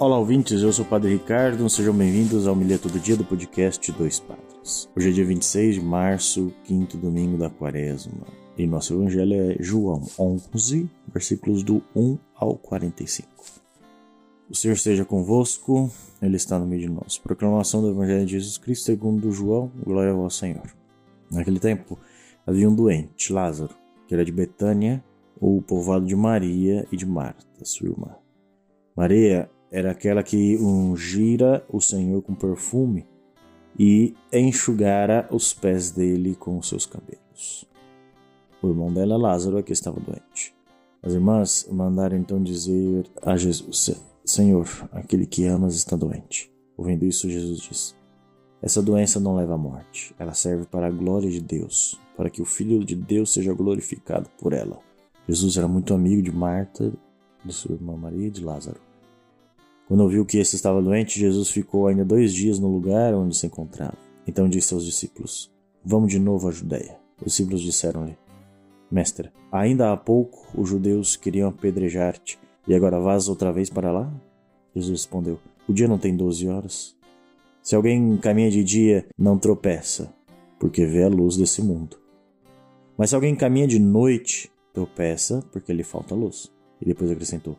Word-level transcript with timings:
Olá, 0.00 0.16
ouvintes, 0.16 0.62
eu 0.62 0.72
sou 0.72 0.84
o 0.84 0.88
Padre 0.88 1.10
Ricardo, 1.10 1.68
sejam 1.68 1.92
bem-vindos 1.92 2.46
ao 2.46 2.54
Milheto 2.54 2.88
do 2.88 3.00
Dia 3.00 3.16
do 3.16 3.24
podcast 3.24 3.90
Dois 3.90 4.20
Padres. 4.20 4.88
Hoje 4.96 5.08
é 5.08 5.12
dia 5.12 5.24
26 5.24 5.74
de 5.74 5.80
março, 5.80 6.54
quinto 6.62 6.96
domingo 6.96 7.36
da 7.36 7.50
quaresma, 7.50 8.24
e 8.56 8.64
nosso 8.64 8.94
evangelho 8.94 9.34
é 9.34 9.56
João 9.58 10.00
11, 10.16 10.88
versículos 11.12 11.64
do 11.64 11.82
1 11.96 12.16
ao 12.36 12.54
45. 12.54 13.28
O 14.48 14.54
Senhor 14.54 14.74
esteja 14.74 15.04
convosco, 15.04 15.90
Ele 16.22 16.36
está 16.36 16.60
no 16.60 16.66
meio 16.66 16.82
de 16.82 16.88
nós. 16.88 17.18
Proclamação 17.18 17.82
do 17.82 17.90
Evangelho 17.90 18.24
de 18.24 18.38
Jesus 18.38 18.56
Cristo 18.56 18.84
segundo 18.84 19.32
João, 19.32 19.68
glória 19.84 20.12
ao 20.12 20.30
Senhor. 20.30 20.72
Naquele 21.28 21.58
tempo 21.58 21.98
havia 22.46 22.70
um 22.70 22.74
doente, 22.74 23.32
Lázaro, 23.32 23.74
que 24.06 24.14
era 24.14 24.24
de 24.24 24.30
Betânia, 24.30 25.02
o 25.40 25.60
povoado 25.60 26.06
de 26.06 26.14
Maria 26.14 26.86
e 26.92 26.96
de 26.96 27.04
Marta, 27.04 27.64
sua 27.64 27.88
irmã. 27.88 28.14
Maria 28.96 29.50
era 29.70 29.90
aquela 29.90 30.22
que 30.22 30.56
ungira 30.56 31.64
o 31.68 31.80
Senhor 31.80 32.22
com 32.22 32.34
perfume 32.34 33.06
e 33.78 34.14
enxugara 34.32 35.28
os 35.30 35.52
pés 35.52 35.90
dele 35.90 36.34
com 36.34 36.58
os 36.58 36.68
seus 36.68 36.86
cabelos. 36.86 37.68
O 38.62 38.68
irmão 38.68 38.92
dela, 38.92 39.16
Lázaro, 39.16 39.58
é 39.58 39.62
que 39.62 39.72
estava 39.72 40.00
doente. 40.00 40.54
As 41.02 41.12
irmãs 41.12 41.68
mandaram 41.70 42.16
então 42.16 42.42
dizer 42.42 43.06
a 43.22 43.36
Jesus: 43.36 43.90
Senhor, 44.24 44.66
aquele 44.90 45.26
que 45.26 45.44
amas 45.44 45.76
está 45.76 45.96
doente. 45.96 46.52
Ouvindo 46.76 47.04
isso, 47.04 47.30
Jesus 47.30 47.60
disse: 47.60 47.94
Essa 48.60 48.82
doença 48.82 49.20
não 49.20 49.36
leva 49.36 49.54
à 49.54 49.58
morte, 49.58 50.14
ela 50.18 50.34
serve 50.34 50.66
para 50.66 50.88
a 50.88 50.90
glória 50.90 51.30
de 51.30 51.40
Deus, 51.40 52.00
para 52.16 52.28
que 52.28 52.42
o 52.42 52.44
Filho 52.44 52.84
de 52.84 52.96
Deus 52.96 53.32
seja 53.32 53.52
glorificado 53.52 54.28
por 54.40 54.52
ela. 54.52 54.80
Jesus 55.28 55.56
era 55.56 55.68
muito 55.68 55.94
amigo 55.94 56.22
de 56.22 56.32
Marta, 56.32 56.92
de 57.44 57.52
sua 57.52 57.74
irmã 57.74 57.96
Maria 57.96 58.26
e 58.26 58.30
de 58.30 58.42
Lázaro. 58.42 58.87
Quando 59.88 60.02
ouviu 60.02 60.26
que 60.26 60.36
esse 60.36 60.54
estava 60.54 60.82
doente, 60.82 61.18
Jesus 61.18 61.48
ficou 61.48 61.86
ainda 61.86 62.04
dois 62.04 62.34
dias 62.34 62.58
no 62.58 62.68
lugar 62.68 63.14
onde 63.14 63.34
se 63.34 63.46
encontrava. 63.46 63.96
Então 64.26 64.46
disse 64.46 64.74
aos 64.74 64.84
discípulos: 64.84 65.50
Vamos 65.82 66.10
de 66.10 66.18
novo 66.18 66.46
à 66.46 66.50
Judéia. 66.50 66.98
Os 67.18 67.32
discípulos 67.32 67.62
disseram-lhe: 67.62 68.14
Mestre, 68.90 69.30
ainda 69.50 69.90
há 69.90 69.96
pouco 69.96 70.46
os 70.54 70.68
judeus 70.68 71.16
queriam 71.16 71.48
apedrejar-te, 71.48 72.38
e 72.66 72.74
agora 72.74 73.00
vas 73.00 73.30
outra 73.30 73.50
vez 73.50 73.70
para 73.70 73.90
lá? 73.90 74.12
Jesus 74.74 75.00
respondeu: 75.00 75.38
O 75.66 75.72
dia 75.72 75.88
não 75.88 75.96
tem 75.96 76.14
doze 76.14 76.46
horas. 76.46 76.94
Se 77.62 77.74
alguém 77.74 78.18
caminha 78.18 78.50
de 78.50 78.62
dia, 78.62 79.06
não 79.18 79.38
tropeça, 79.38 80.12
porque 80.60 80.84
vê 80.84 81.04
a 81.04 81.08
luz 81.08 81.34
desse 81.38 81.62
mundo. 81.62 81.96
Mas 82.96 83.08
se 83.08 83.14
alguém 83.14 83.34
caminha 83.34 83.66
de 83.66 83.78
noite, 83.78 84.50
tropeça, 84.74 85.42
porque 85.50 85.72
lhe 85.72 85.82
falta 85.82 86.14
luz. 86.14 86.52
E 86.78 86.84
depois 86.84 87.10
acrescentou: 87.10 87.56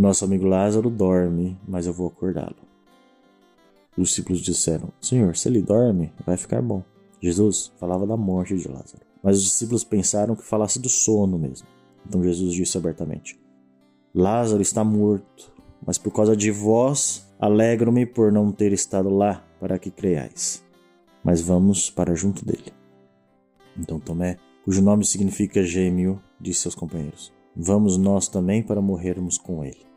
o 0.00 0.02
nosso 0.02 0.24
amigo 0.24 0.46
Lázaro 0.46 0.88
dorme, 0.88 1.60
mas 1.68 1.86
eu 1.86 1.92
vou 1.92 2.08
acordá-lo. 2.08 2.56
Os 3.98 4.08
discípulos 4.08 4.40
disseram: 4.40 4.88
Senhor, 4.98 5.36
se 5.36 5.46
ele 5.46 5.60
dorme, 5.60 6.10
vai 6.24 6.38
ficar 6.38 6.62
bom. 6.62 6.82
Jesus 7.20 7.70
falava 7.76 8.06
da 8.06 8.16
morte 8.16 8.56
de 8.56 8.66
Lázaro, 8.66 9.04
mas 9.22 9.36
os 9.36 9.44
discípulos 9.44 9.84
pensaram 9.84 10.34
que 10.34 10.42
falasse 10.42 10.80
do 10.80 10.88
sono 10.88 11.38
mesmo. 11.38 11.68
Então 12.08 12.24
Jesus 12.24 12.54
disse 12.54 12.78
abertamente: 12.78 13.38
Lázaro 14.14 14.62
está 14.62 14.82
morto, 14.82 15.52
mas 15.86 15.98
por 15.98 16.14
causa 16.14 16.34
de 16.34 16.50
vós 16.50 17.30
alegro-me 17.38 18.06
por 18.06 18.32
não 18.32 18.50
ter 18.50 18.72
estado 18.72 19.10
lá 19.10 19.44
para 19.60 19.78
que 19.78 19.90
creiais. 19.90 20.64
Mas 21.22 21.42
vamos 21.42 21.90
para 21.90 22.14
junto 22.14 22.42
dele. 22.42 22.72
Então 23.78 24.00
Tomé, 24.00 24.38
cujo 24.64 24.80
nome 24.80 25.04
significa 25.04 25.62
gêmeo, 25.62 26.18
disse 26.40 26.66
aos 26.66 26.74
companheiros: 26.74 27.30
Vamos 27.54 27.98
nós 27.98 28.28
também 28.28 28.62
para 28.62 28.80
morrermos 28.80 29.36
com 29.36 29.62
ele. 29.62 29.89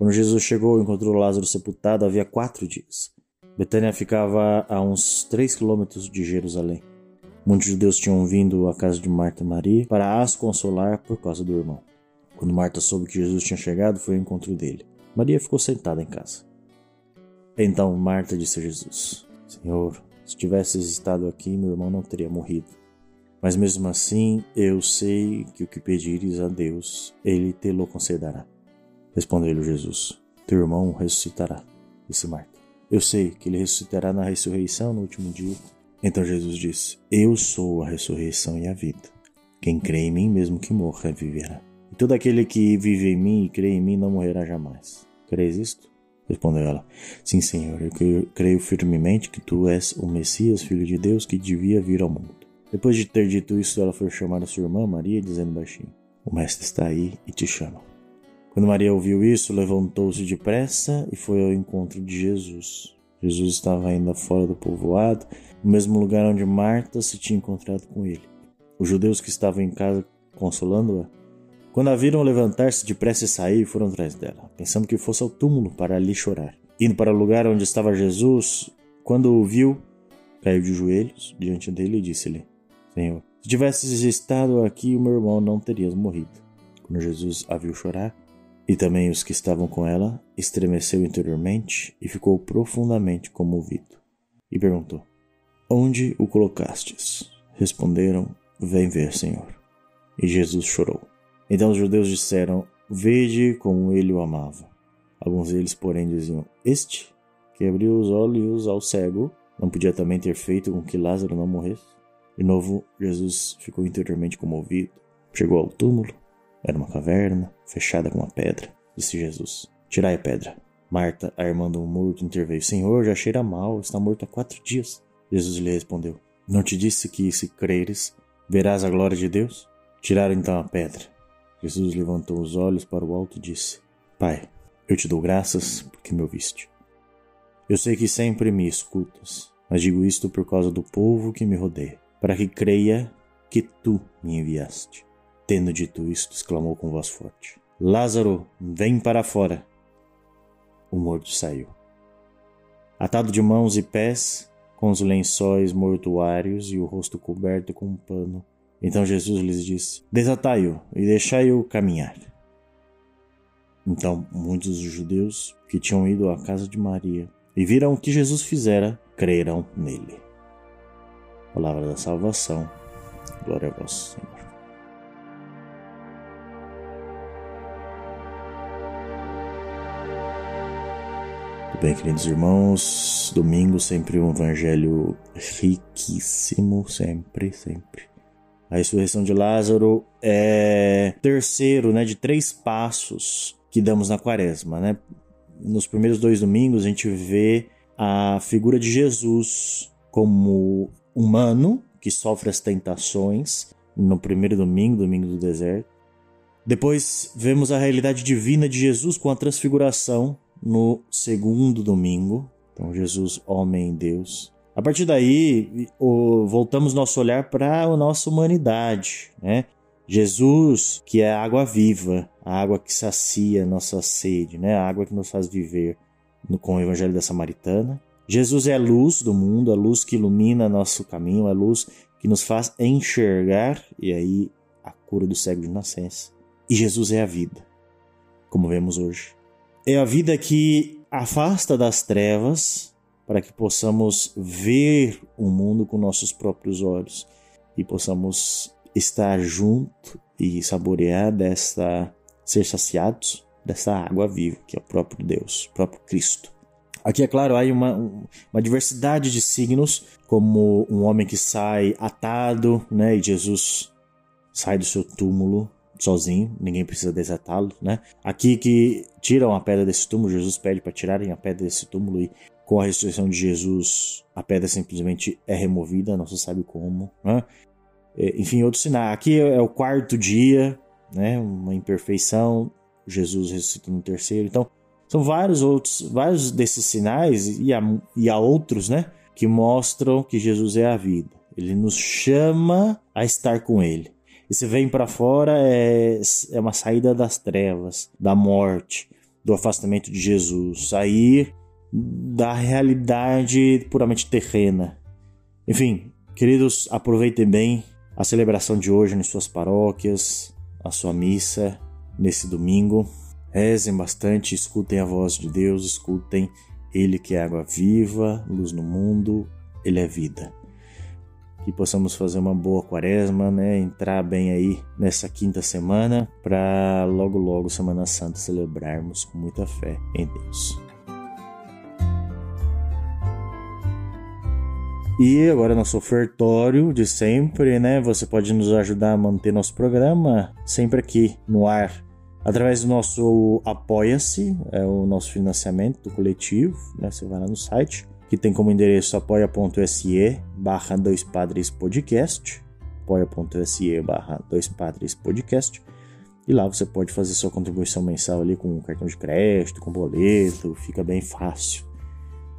Quando 0.00 0.12
Jesus 0.12 0.42
chegou 0.42 0.80
encontrou 0.80 1.12
Lázaro 1.12 1.44
sepultado 1.44 2.06
havia 2.06 2.24
quatro 2.24 2.66
dias. 2.66 3.12
Betânia 3.58 3.92
ficava 3.92 4.64
a 4.66 4.80
uns 4.80 5.24
três 5.24 5.54
quilômetros 5.54 6.08
de 6.08 6.24
Jerusalém. 6.24 6.82
Muitos 7.44 7.66
judeus 7.66 7.98
tinham 7.98 8.24
vindo 8.24 8.66
à 8.66 8.74
casa 8.74 8.98
de 8.98 9.10
Marta 9.10 9.44
e 9.44 9.46
Maria 9.46 9.86
para 9.86 10.22
as 10.22 10.34
consolar 10.34 11.02
por 11.02 11.18
causa 11.18 11.44
do 11.44 11.52
irmão. 11.52 11.82
Quando 12.34 12.54
Marta 12.54 12.80
soube 12.80 13.04
que 13.04 13.20
Jesus 13.20 13.44
tinha 13.44 13.58
chegado, 13.58 13.98
foi 13.98 14.14
ao 14.14 14.22
encontro 14.22 14.54
dele. 14.54 14.86
Maria 15.14 15.38
ficou 15.38 15.58
sentada 15.58 16.00
em 16.00 16.06
casa. 16.06 16.46
Então 17.58 17.94
Marta 17.94 18.38
disse 18.38 18.58
a 18.58 18.62
Jesus: 18.62 19.28
Senhor, 19.46 20.02
se 20.24 20.34
tivesses 20.34 20.90
estado 20.90 21.28
aqui, 21.28 21.50
meu 21.58 21.72
irmão 21.72 21.90
não 21.90 22.00
teria 22.00 22.30
morrido. 22.30 22.70
Mas 23.42 23.54
mesmo 23.54 23.86
assim, 23.86 24.42
eu 24.56 24.80
sei 24.80 25.44
que 25.54 25.64
o 25.64 25.66
que 25.66 25.78
pedires 25.78 26.40
a 26.40 26.48
Deus, 26.48 27.14
ele 27.22 27.52
te-lo 27.52 27.86
concederá. 27.86 28.46
Respondeu-lhe 29.14 29.62
Jesus: 29.62 30.20
Teu 30.46 30.60
irmão 30.60 30.92
ressuscitará. 30.92 31.62
Disse 32.08 32.26
Marta: 32.28 32.50
Eu 32.90 33.00
sei 33.00 33.30
que 33.30 33.48
ele 33.48 33.58
ressuscitará 33.58 34.12
na 34.12 34.24
ressurreição 34.24 34.92
no 34.92 35.02
último 35.02 35.32
dia. 35.32 35.56
Então 36.02 36.24
Jesus 36.24 36.56
disse: 36.56 36.98
Eu 37.10 37.36
sou 37.36 37.82
a 37.82 37.88
ressurreição 37.88 38.58
e 38.58 38.68
a 38.68 38.72
vida. 38.72 39.08
Quem 39.60 39.78
crê 39.78 39.98
em 39.98 40.10
mim, 40.10 40.30
mesmo 40.30 40.58
que 40.58 40.72
morra, 40.72 41.12
viverá. 41.12 41.60
E 41.92 41.94
todo 41.94 42.12
aquele 42.12 42.44
que 42.44 42.76
vive 42.78 43.10
em 43.10 43.16
mim 43.16 43.44
e 43.44 43.48
crê 43.50 43.68
em 43.68 43.80
mim 43.80 43.96
não 43.96 44.10
morrerá 44.10 44.44
jamais. 44.44 45.06
Crees 45.28 45.56
isto? 45.56 45.90
Respondeu 46.28 46.62
ela: 46.62 46.86
Sim, 47.24 47.40
Senhor, 47.40 47.82
eu 47.82 47.90
creio 48.34 48.60
firmemente 48.60 49.28
que 49.28 49.40
tu 49.40 49.68
és 49.68 49.92
o 49.92 50.06
Messias, 50.06 50.62
filho 50.62 50.86
de 50.86 50.96
Deus, 50.96 51.26
que 51.26 51.36
devia 51.36 51.80
vir 51.80 52.02
ao 52.02 52.08
mundo. 52.08 52.34
Depois 52.70 52.96
de 52.96 53.04
ter 53.04 53.26
dito 53.26 53.58
isso, 53.58 53.82
ela 53.82 53.92
foi 53.92 54.08
chamar 54.10 54.42
a 54.42 54.46
sua 54.46 54.62
irmã 54.62 54.86
Maria, 54.86 55.20
dizendo 55.20 55.50
baixinho: 55.50 55.92
O 56.24 56.34
mestre 56.34 56.64
está 56.64 56.86
aí 56.86 57.14
e 57.26 57.32
te 57.32 57.46
chama. 57.46 57.89
Quando 58.50 58.66
Maria 58.66 58.92
ouviu 58.92 59.22
isso, 59.22 59.52
levantou-se 59.52 60.24
depressa 60.24 61.08
e 61.12 61.16
foi 61.16 61.42
ao 61.42 61.52
encontro 61.52 62.00
de 62.00 62.20
Jesus. 62.20 62.96
Jesus 63.22 63.54
estava 63.54 63.88
ainda 63.88 64.14
fora 64.14 64.46
do 64.46 64.56
povoado, 64.56 65.26
no 65.62 65.70
mesmo 65.70 65.98
lugar 65.98 66.26
onde 66.26 66.44
Marta 66.44 67.00
se 67.00 67.18
tinha 67.18 67.36
encontrado 67.36 67.86
com 67.88 68.04
ele. 68.04 68.22
Os 68.78 68.88
judeus 68.88 69.20
que 69.20 69.28
estavam 69.28 69.62
em 69.62 69.70
casa 69.70 70.04
consolando-a, 70.36 71.06
quando 71.72 71.88
a 71.88 71.96
viram 71.96 72.22
levantar-se 72.22 72.84
depressa 72.84 73.24
e 73.24 73.28
sair, 73.28 73.64
foram 73.64 73.86
atrás 73.86 74.16
dela, 74.16 74.50
pensando 74.56 74.88
que 74.88 74.98
fosse 74.98 75.22
ao 75.22 75.30
túmulo 75.30 75.70
para 75.70 75.94
ali 75.94 76.14
chorar. 76.14 76.56
Indo 76.80 76.96
para 76.96 77.12
o 77.12 77.16
lugar 77.16 77.46
onde 77.46 77.62
estava 77.62 77.94
Jesus, 77.94 78.70
quando 79.04 79.32
o 79.32 79.44
viu, 79.44 79.78
caiu 80.42 80.60
de 80.60 80.72
joelhos 80.72 81.36
diante 81.38 81.70
dele 81.70 81.98
e 81.98 82.00
disse-lhe: 82.00 82.44
Senhor, 82.92 83.22
se 83.40 83.48
tivesses 83.48 84.00
estado 84.00 84.64
aqui, 84.64 84.96
o 84.96 85.00
meu 85.00 85.14
irmão 85.14 85.40
não 85.40 85.60
teria 85.60 85.90
morrido. 85.94 86.30
Quando 86.82 87.00
Jesus 87.00 87.46
a 87.48 87.56
viu 87.56 87.72
chorar, 87.72 88.12
e 88.70 88.76
também 88.76 89.10
os 89.10 89.24
que 89.24 89.32
estavam 89.32 89.66
com 89.66 89.84
ela, 89.84 90.22
estremeceu 90.38 91.02
interiormente 91.02 91.92
e 92.00 92.06
ficou 92.06 92.38
profundamente 92.38 93.28
comovido. 93.28 93.98
E 94.48 94.60
perguntou: 94.60 95.02
Onde 95.68 96.14
o 96.20 96.28
colocastes? 96.28 97.32
Responderam: 97.54 98.28
Vem 98.60 98.88
ver, 98.88 99.12
Senhor. 99.12 99.48
E 100.22 100.28
Jesus 100.28 100.66
chorou. 100.66 101.00
Então 101.50 101.72
os 101.72 101.76
judeus 101.76 102.06
disseram: 102.06 102.64
Vede 102.88 103.54
como 103.54 103.92
ele 103.92 104.12
o 104.12 104.20
amava. 104.20 104.70
Alguns 105.20 105.50
deles, 105.50 105.74
porém, 105.74 106.08
diziam: 106.08 106.46
Este, 106.64 107.12
que 107.56 107.64
abriu 107.64 107.98
os 107.98 108.08
olhos 108.08 108.68
ao 108.68 108.80
cego, 108.80 109.32
não 109.58 109.68
podia 109.68 109.92
também 109.92 110.20
ter 110.20 110.36
feito 110.36 110.70
com 110.70 110.80
que 110.80 110.96
Lázaro 110.96 111.34
não 111.34 111.44
morresse? 111.44 111.82
De 112.38 112.44
novo, 112.44 112.84
Jesus 113.00 113.56
ficou 113.58 113.84
interiormente 113.84 114.38
comovido. 114.38 114.92
Chegou 115.34 115.58
ao 115.58 115.66
túmulo. 115.66 116.19
Era 116.62 116.76
uma 116.76 116.90
caverna, 116.90 117.52
fechada 117.66 118.10
com 118.10 118.18
uma 118.18 118.30
pedra. 118.30 118.72
Disse 118.96 119.18
Jesus: 119.18 119.66
Tirai 119.88 120.14
a 120.14 120.18
pedra. 120.18 120.56
Marta, 120.90 121.32
a 121.36 121.44
irmã 121.44 121.70
do 121.70 121.80
morto, 121.80 122.24
interveio: 122.24 122.62
Senhor, 122.62 123.04
já 123.04 123.14
cheira 123.14 123.42
mal, 123.42 123.80
está 123.80 123.98
morto 123.98 124.24
há 124.24 124.28
quatro 124.28 124.62
dias. 124.62 125.02
Jesus 125.30 125.56
lhe 125.56 125.70
respondeu: 125.70 126.18
Não 126.48 126.62
te 126.62 126.76
disse 126.76 127.08
que, 127.08 127.30
se 127.32 127.48
creres, 127.48 128.14
verás 128.48 128.84
a 128.84 128.90
glória 128.90 129.16
de 129.16 129.28
Deus? 129.28 129.68
Tiraram 130.02 130.34
então 130.34 130.58
a 130.58 130.64
pedra. 130.64 131.04
Jesus 131.62 131.94
levantou 131.94 132.40
os 132.40 132.56
olhos 132.56 132.84
para 132.84 133.04
o 133.04 133.14
alto 133.14 133.38
e 133.38 133.40
disse: 133.40 133.80
Pai, 134.18 134.48
eu 134.88 134.96
te 134.96 135.08
dou 135.08 135.20
graças 135.20 135.82
porque 135.82 136.14
me 136.14 136.22
ouviste. 136.22 136.68
Eu 137.68 137.78
sei 137.78 137.96
que 137.96 138.08
sempre 138.08 138.50
me 138.50 138.66
escutas, 138.66 139.50
mas 139.68 139.80
digo 139.80 140.04
isto 140.04 140.28
por 140.28 140.44
causa 140.44 140.70
do 140.70 140.82
povo 140.82 141.32
que 141.32 141.46
me 141.46 141.56
rodeia 141.56 142.00
para 142.20 142.36
que 142.36 142.46
creia 142.46 143.10
que 143.48 143.62
tu 143.62 144.00
me 144.22 144.38
enviaste. 144.38 145.04
Tendo 145.50 145.72
dito 145.72 146.08
isto, 146.08 146.32
exclamou 146.32 146.76
com 146.76 146.92
voz 146.92 147.08
forte: 147.08 147.60
Lázaro, 147.80 148.46
vem 148.60 149.00
para 149.00 149.24
fora. 149.24 149.66
O 150.92 150.96
morto 150.96 151.28
saiu. 151.28 151.66
Atado 152.96 153.32
de 153.32 153.42
mãos 153.42 153.76
e 153.76 153.82
pés, 153.82 154.48
com 154.76 154.90
os 154.90 155.00
lençóis 155.00 155.72
mortuários 155.72 156.70
e 156.70 156.78
o 156.78 156.84
rosto 156.84 157.18
coberto 157.18 157.74
com 157.74 157.86
um 157.86 157.96
pano, 157.96 158.44
então 158.80 159.04
Jesus 159.04 159.40
lhes 159.40 159.64
disse: 159.64 160.04
Desatai-o 160.12 160.80
e 160.94 161.04
deixai-o 161.04 161.64
caminhar. 161.64 162.14
Então 163.84 164.24
muitos 164.30 164.80
dos 164.80 164.92
judeus 164.92 165.56
que 165.68 165.80
tinham 165.80 166.06
ido 166.06 166.30
à 166.30 166.40
casa 166.44 166.68
de 166.68 166.78
Maria 166.78 167.28
e 167.56 167.66
viram 167.66 167.92
o 167.92 168.00
que 168.00 168.12
Jesus 168.12 168.42
fizera, 168.42 169.00
creram 169.16 169.66
nele. 169.76 170.16
Palavra 171.52 171.88
da 171.88 171.96
salvação. 171.96 172.70
Glória 173.44 173.68
a 173.68 173.72
vós, 173.72 174.14
Senhor. 174.14 174.49
Bem, 181.80 181.94
queridos 181.94 182.26
irmãos, 182.26 183.32
domingo 183.34 183.80
sempre 183.80 184.20
um 184.20 184.30
evangelho 184.30 185.16
riquíssimo, 185.34 186.86
sempre, 186.86 187.54
sempre. 187.54 188.02
A 188.68 188.76
ressurreição 188.76 189.24
de 189.24 189.32
Lázaro 189.32 190.04
é 190.20 191.14
terceiro, 191.22 191.90
né, 191.90 192.04
de 192.04 192.16
três 192.16 192.52
passos 192.52 193.56
que 193.70 193.80
damos 193.80 194.10
na 194.10 194.18
quaresma, 194.18 194.78
né? 194.78 194.98
Nos 195.58 195.86
primeiros 195.86 196.18
dois 196.20 196.40
domingos 196.40 196.84
a 196.84 196.88
gente 196.88 197.08
vê 197.08 197.68
a 197.96 198.38
figura 198.42 198.78
de 198.78 198.90
Jesus 198.90 199.90
como 200.10 200.90
humano 201.14 201.82
que 201.98 202.10
sofre 202.10 202.50
as 202.50 202.60
tentações 202.60 203.72
no 203.96 204.18
primeiro 204.18 204.54
domingo, 204.54 204.98
domingo 204.98 205.26
do 205.26 205.38
deserto. 205.38 205.88
Depois 206.66 207.32
vemos 207.34 207.72
a 207.72 207.78
realidade 207.78 208.22
divina 208.22 208.68
de 208.68 208.78
Jesus 208.78 209.16
com 209.16 209.30
a 209.30 209.36
transfiguração 209.36 210.36
no 210.62 211.02
segundo 211.10 211.82
domingo. 211.82 212.50
Então, 212.72 212.94
Jesus, 212.94 213.40
homem 213.46 213.94
Deus. 213.94 214.52
A 214.74 214.80
partir 214.80 215.04
daí, 215.04 215.88
voltamos 215.98 216.94
nosso 216.94 217.20
olhar 217.20 217.50
para 217.50 217.82
a 217.82 217.96
nossa 217.96 218.30
humanidade, 218.30 219.30
né? 219.42 219.64
Jesus, 220.06 221.02
que 221.06 221.20
é 221.20 221.32
a 221.32 221.42
água 221.42 221.64
viva, 221.64 222.28
a 222.44 222.60
água 222.60 222.78
que 222.78 222.92
sacia 222.92 223.66
nossa 223.66 224.00
sede, 224.02 224.58
né? 224.58 224.74
A 224.74 224.88
água 224.88 225.06
que 225.06 225.14
nos 225.14 225.30
faz 225.30 225.48
viver 225.48 225.96
com 226.60 226.76
o 226.76 226.80
Evangelho 226.80 227.12
da 227.12 227.20
Samaritana. 227.20 228.02
Jesus 228.26 228.66
é 228.66 228.74
a 228.74 228.78
luz 228.78 229.22
do 229.22 229.34
mundo, 229.34 229.72
a 229.72 229.74
luz 229.74 230.04
que 230.04 230.16
ilumina 230.16 230.68
nosso 230.68 231.04
caminho, 231.04 231.46
a 231.46 231.52
luz 231.52 231.86
que 232.18 232.28
nos 232.28 232.42
faz 232.42 232.72
enxergar, 232.78 233.84
e 233.98 234.12
aí 234.12 234.50
a 234.84 234.90
cura 234.90 235.26
do 235.26 235.34
cego 235.34 235.62
de 235.62 235.68
nascença. 235.68 236.30
E 236.68 236.74
Jesus 236.74 237.12
é 237.12 237.22
a 237.22 237.26
vida, 237.26 237.64
como 238.48 238.68
vemos 238.68 238.98
hoje. 238.98 239.34
É 239.86 239.98
a 239.98 240.04
vida 240.04 240.36
que 240.36 241.00
afasta 241.10 241.76
das 241.76 242.02
trevas 242.02 242.94
para 243.26 243.40
que 243.40 243.52
possamos 243.52 244.32
ver 244.36 245.20
o 245.36 245.48
mundo 245.48 245.86
com 245.86 245.96
nossos 245.96 246.32
próprios 246.32 246.82
olhos 246.82 247.26
e 247.76 247.84
possamos 247.84 248.74
estar 248.94 249.38
junto 249.40 250.20
e 250.38 250.62
saborear 250.62 251.32
dessa 251.32 252.12
ser 252.44 252.64
saciados 252.64 253.46
dessa 253.64 253.94
água 253.94 254.26
viva 254.26 254.56
que 254.66 254.76
é 254.76 254.80
o 254.80 254.82
próprio 254.82 255.24
Deus, 255.24 255.66
o 255.66 255.74
próprio 255.74 256.00
Cristo. 256.00 256.52
Aqui, 257.02 257.22
é 257.22 257.26
claro, 257.26 257.56
há 257.56 257.62
uma, 257.62 257.96
uma 258.52 258.60
diversidade 258.60 259.30
de 259.30 259.40
signos, 259.40 260.04
como 260.26 260.86
um 260.90 261.02
homem 261.02 261.26
que 261.26 261.36
sai 261.36 261.94
atado, 261.98 262.84
né? 262.90 263.16
E 263.16 263.22
Jesus 263.22 263.90
sai 264.52 264.76
do 264.76 264.84
seu 264.84 265.02
túmulo 265.02 265.70
sozinho, 266.04 266.56
ninguém 266.60 266.84
precisa 266.84 267.12
desatá-lo, 267.12 267.72
né? 267.80 268.00
Aqui 268.24 268.56
que 268.56 269.04
tiram 269.20 269.54
a 269.54 269.60
pedra 269.60 269.84
desse 269.84 270.08
túmulo, 270.08 270.30
Jesus 270.30 270.58
pede 270.58 270.80
para 270.80 270.92
tirarem 270.92 271.32
a 271.32 271.36
pedra 271.36 271.64
desse 271.64 271.86
túmulo 271.86 272.20
e 272.20 272.30
com 272.64 272.80
a 272.80 272.84
ressurreição 272.84 273.28
de 273.28 273.36
Jesus 273.36 274.24
a 274.34 274.42
pedra 274.42 274.68
simplesmente 274.68 275.38
é 275.46 275.54
removida, 275.54 276.16
não 276.16 276.26
se 276.26 276.38
sabe 276.38 276.62
como, 276.62 277.10
né? 277.24 277.42
É, 278.16 278.40
enfim, 278.40 278.62
outro 278.62 278.80
sinal. 278.80 279.12
Aqui 279.12 279.38
é 279.38 279.60
o 279.60 279.68
quarto 279.68 280.16
dia, 280.16 280.78
né? 281.12 281.38
Uma 281.38 281.74
imperfeição, 281.74 282.70
Jesus 283.06 283.50
ressuscita 283.50 283.90
no 283.90 284.00
terceiro. 284.00 284.46
Então, 284.46 284.68
são 285.08 285.22
vários 285.22 285.62
outros, 285.62 286.02
vários 286.12 286.52
desses 286.52 286.84
sinais 286.84 287.58
e 287.58 287.72
há, 287.72 287.80
e 288.16 288.28
há 288.28 288.38
outros, 288.38 288.88
né? 288.88 289.06
Que 289.34 289.46
mostram 289.46 290.22
que 290.22 290.38
Jesus 290.38 290.76
é 290.76 290.86
a 290.86 290.96
vida. 290.96 291.30
Ele 291.56 291.74
nos 291.74 291.96
chama 291.96 293.00
a 293.14 293.24
estar 293.24 293.60
com 293.60 293.82
Ele. 293.82 294.12
E 294.50 294.54
se 294.54 294.66
vem 294.66 294.88
para 294.88 295.06
fora 295.06 295.54
é, 295.58 296.20
é 296.50 296.60
uma 296.60 296.72
saída 296.72 297.14
das 297.14 297.38
trevas, 297.38 298.10
da 298.18 298.34
morte, 298.34 299.08
do 299.44 299.54
afastamento 299.54 300.10
de 300.10 300.18
Jesus, 300.18 300.88
sair 300.88 301.54
da 301.92 302.52
realidade 302.52 303.86
puramente 303.88 304.28
terrena. 304.28 304.98
Enfim, 305.68 306.12
queridos, 306.34 306.88
aproveitem 306.90 307.46
bem 307.46 307.84
a 308.16 308.24
celebração 308.24 308.76
de 308.76 308.90
hoje 308.90 309.14
nas 309.14 309.28
suas 309.28 309.46
paróquias, 309.46 310.52
a 310.84 310.90
sua 310.90 311.12
missa 311.12 311.78
nesse 312.18 312.48
domingo. 312.48 313.08
Rezem 313.52 313.96
bastante, 313.96 314.54
escutem 314.54 314.98
a 314.98 315.04
voz 315.04 315.34
de 315.34 315.48
Deus, 315.48 315.84
escutem 315.84 316.50
Ele 316.92 317.20
que 317.20 317.36
é 317.36 317.42
água 317.42 317.62
viva, 317.62 318.44
luz 318.48 318.72
no 318.72 318.82
mundo, 318.82 319.48
Ele 319.84 320.00
é 320.00 320.08
vida 320.08 320.59
que 321.70 321.76
possamos 321.76 322.16
fazer 322.16 322.38
uma 322.38 322.54
boa 322.54 322.82
quaresma, 322.82 323.50
né? 323.50 323.78
Entrar 323.78 324.22
bem 324.22 324.50
aí 324.50 324.78
nessa 324.98 325.28
quinta 325.28 325.62
semana 325.62 326.28
para 326.42 327.04
logo 327.04 327.38
logo 327.38 327.70
Semana 327.70 328.04
Santa 328.06 328.38
celebrarmos 328.38 329.24
com 329.24 329.38
muita 329.38 329.66
fé 329.66 329.96
em 330.16 330.26
Deus. 330.26 330.78
E 335.20 335.48
agora 335.50 335.74
nosso 335.74 335.98
ofertório 335.98 336.92
de 336.92 337.06
sempre, 337.06 337.78
né? 337.78 338.00
Você 338.00 338.26
pode 338.26 338.52
nos 338.52 338.72
ajudar 338.72 339.12
a 339.12 339.16
manter 339.16 339.52
nosso 339.52 339.74
programa 339.74 340.52
sempre 340.66 341.00
aqui 341.00 341.36
no 341.46 341.66
ar 341.66 342.04
através 342.44 342.82
do 342.82 342.88
nosso 342.88 343.60
Apoia-se, 343.64 344.56
é 344.72 344.84
o 344.84 345.06
nosso 345.06 345.30
financiamento 345.30 346.10
coletivo, 346.10 346.76
né? 346.98 347.10
Você 347.10 347.26
vai 347.26 347.38
lá 347.38 347.46
no 347.46 347.56
site 347.56 348.09
que 348.30 348.38
tem 348.38 348.52
como 348.52 348.70
endereço 348.70 349.16
apoia.se 349.16 350.40
barra 350.56 350.96
dois 350.96 351.24
padres 351.24 351.68
podcast, 351.68 352.62
apoia.se 353.02 354.00
barra 354.02 354.40
dois 354.48 354.68
padres 354.68 355.16
podcast, 355.16 355.82
e 356.46 356.52
lá 356.52 356.68
você 356.68 356.86
pode 356.86 357.12
fazer 357.12 357.34
sua 357.34 357.50
contribuição 357.50 358.04
mensal 358.04 358.40
ali 358.40 358.54
com 358.54 358.80
cartão 358.82 359.08
de 359.08 359.16
crédito, 359.16 359.80
com 359.80 359.90
boleto, 359.90 360.76
fica 360.76 361.02
bem 361.02 361.20
fácil. 361.20 361.84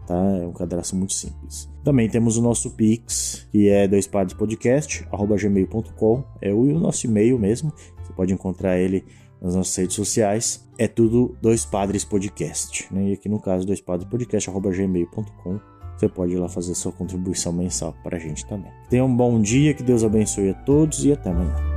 Tá? 0.06 0.21
É 0.41 0.45
um 0.45 0.51
cadastro 0.51 0.97
muito 0.97 1.13
simples. 1.13 1.69
Também 1.85 2.09
temos 2.09 2.35
o 2.35 2.41
nosso 2.41 2.71
Pix, 2.71 3.47
que 3.50 3.69
é 3.69 3.88
doispadrespodcast.gmail.com, 3.88 6.24
é 6.41 6.53
o 6.53 6.65
nosso 6.77 7.07
e-mail 7.07 7.39
mesmo. 7.39 7.71
Você 8.03 8.12
pode 8.12 8.33
encontrar 8.33 8.77
ele 8.77 9.06
nas 9.41 9.55
nossas 9.55 9.75
redes 9.75 9.95
sociais. 9.95 10.67
É 10.77 10.88
tudo 10.88 11.35
Dois 11.41 11.65
Padres 11.65 12.05
Podcast. 12.05 12.88
Né? 12.93 13.09
E 13.09 13.13
aqui 13.13 13.27
no 13.27 13.39
caso, 13.39 13.65
doispadrespodcast.gmail.com. 13.65 15.59
Você 15.97 16.09
pode 16.09 16.33
ir 16.33 16.38
lá 16.38 16.49
fazer 16.49 16.73
sua 16.73 16.91
contribuição 16.91 17.51
mensal 17.53 17.95
para 18.03 18.17
a 18.17 18.19
gente 18.19 18.45
também. 18.45 18.71
Tenha 18.89 19.05
um 19.05 19.15
bom 19.15 19.39
dia, 19.39 19.73
que 19.73 19.83
Deus 19.83 20.03
abençoe 20.03 20.49
a 20.49 20.53
todos 20.53 21.05
e 21.05 21.11
até 21.11 21.29
amanhã. 21.29 21.70